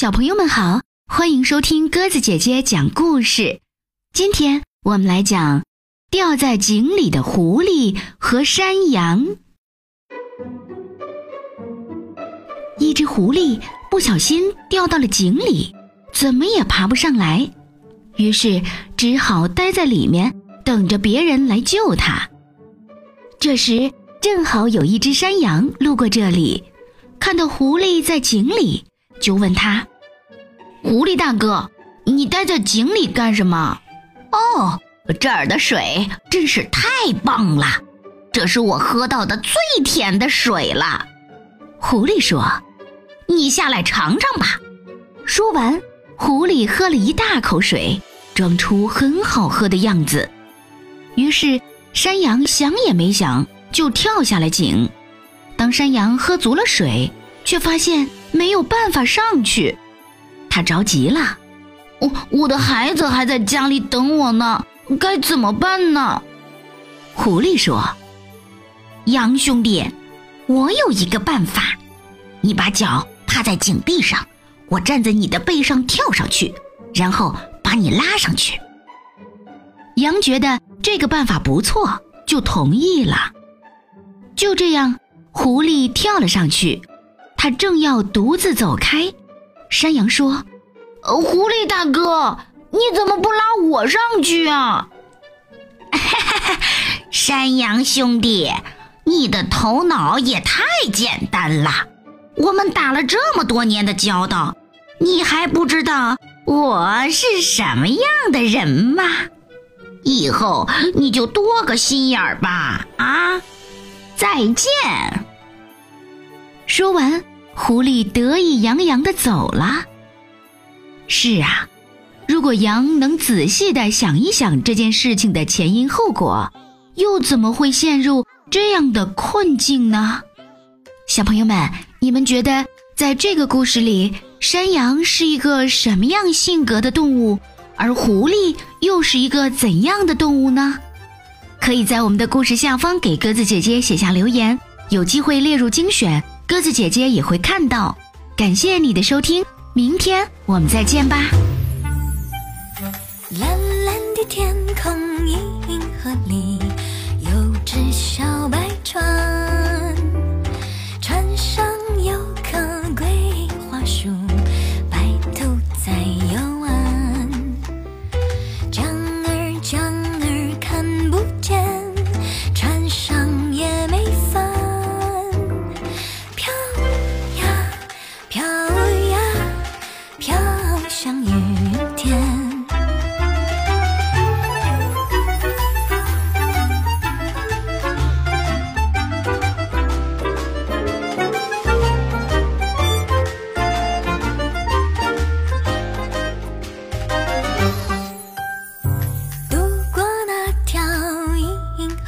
[0.00, 3.60] 小朋友们好，欢迎收听鸽子姐姐讲故事。
[4.14, 5.62] 今天我们来讲
[6.10, 9.36] 掉在井里的狐狸和山羊。
[12.78, 13.60] 一只狐狸
[13.90, 15.76] 不小心掉到了井里，
[16.14, 17.52] 怎么也爬不上来，
[18.16, 18.62] 于是
[18.96, 22.30] 只好待在里面，等着别人来救它。
[23.38, 23.92] 这时，
[24.22, 26.64] 正好有一只山羊路过这里，
[27.18, 28.86] 看到狐狸在井里，
[29.20, 29.86] 就问他
[30.82, 31.70] ：“狐狸大哥，
[32.04, 33.80] 你待在井里干什么
[34.32, 34.80] ？”“哦，
[35.18, 37.66] 这儿的水真是太棒了，
[38.32, 39.54] 这是我喝到的最
[39.84, 41.06] 甜的水了。”
[41.78, 42.44] 狐狸说
[43.26, 44.58] ：“你下来尝尝吧。”
[45.24, 45.80] 说完，
[46.16, 48.00] 狐狸喝了一大口水，
[48.34, 50.28] 装出很好喝的样子。
[51.14, 51.60] 于是。
[51.92, 54.88] 山羊想也没想就跳下了井。
[55.56, 57.10] 当山羊喝足了水，
[57.44, 59.76] 却发现没有办法上去，
[60.50, 61.38] 他着急了。
[62.00, 64.66] 我我的孩子还在家里等我呢，
[64.98, 66.22] 该怎么办呢？
[67.14, 67.82] 狐狸说
[69.06, 69.90] ：“羊兄弟，
[70.46, 71.78] 我有一个办法，
[72.42, 74.26] 你把脚趴在井壁上，
[74.68, 76.54] 我站在你的背上跳上去，
[76.94, 78.60] 然后把你拉上去。”
[79.96, 80.60] 羊觉得。
[80.82, 83.32] 这个办法不错，就同意了。
[84.34, 84.98] 就这样，
[85.30, 86.80] 狐狸跳了上去。
[87.36, 89.12] 他正要独自走开，
[89.68, 90.42] 山羊说
[91.02, 92.38] ：“狐狸大哥，
[92.70, 94.88] 你怎么不拉我上去啊？”
[97.10, 98.52] 山羊兄弟，
[99.04, 100.62] 你的头脑也太
[100.92, 101.70] 简单了。
[102.36, 104.54] 我们打了这么多年的交道，
[104.98, 108.00] 你还不知道我是什么样
[108.32, 109.04] 的人吗？
[110.02, 112.86] 以后你就多个心眼儿吧！
[112.96, 113.42] 啊，
[114.16, 115.26] 再见。
[116.66, 119.84] 说完，狐狸得意洋洋地走了。
[121.12, 121.68] 是啊，
[122.28, 126.52] 如果羊能仔细地想一想这件事情的前因后果，
[126.94, 130.22] 又怎么会陷入这样的困境呢？
[131.08, 131.68] 小朋友们，
[131.98, 132.64] 你们觉得
[132.94, 137.40] 在这个故事里，山羊是一个什么样性格的动物？
[137.74, 140.78] 而狐狸又是一个怎样的动物呢？
[141.60, 144.56] 可以在我们的故事下方给鸽子姐姐写下留言，
[144.90, 147.98] 有机会列入精选，鸽子姐姐也会看到。
[148.36, 151.16] 感谢你的收听，明天我们再见吧。
[153.38, 153.48] 蓝
[153.84, 154.92] 蓝的天空，
[155.28, 156.58] 银河里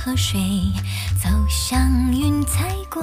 [0.05, 0.41] 河水
[1.23, 3.01] 走向云彩过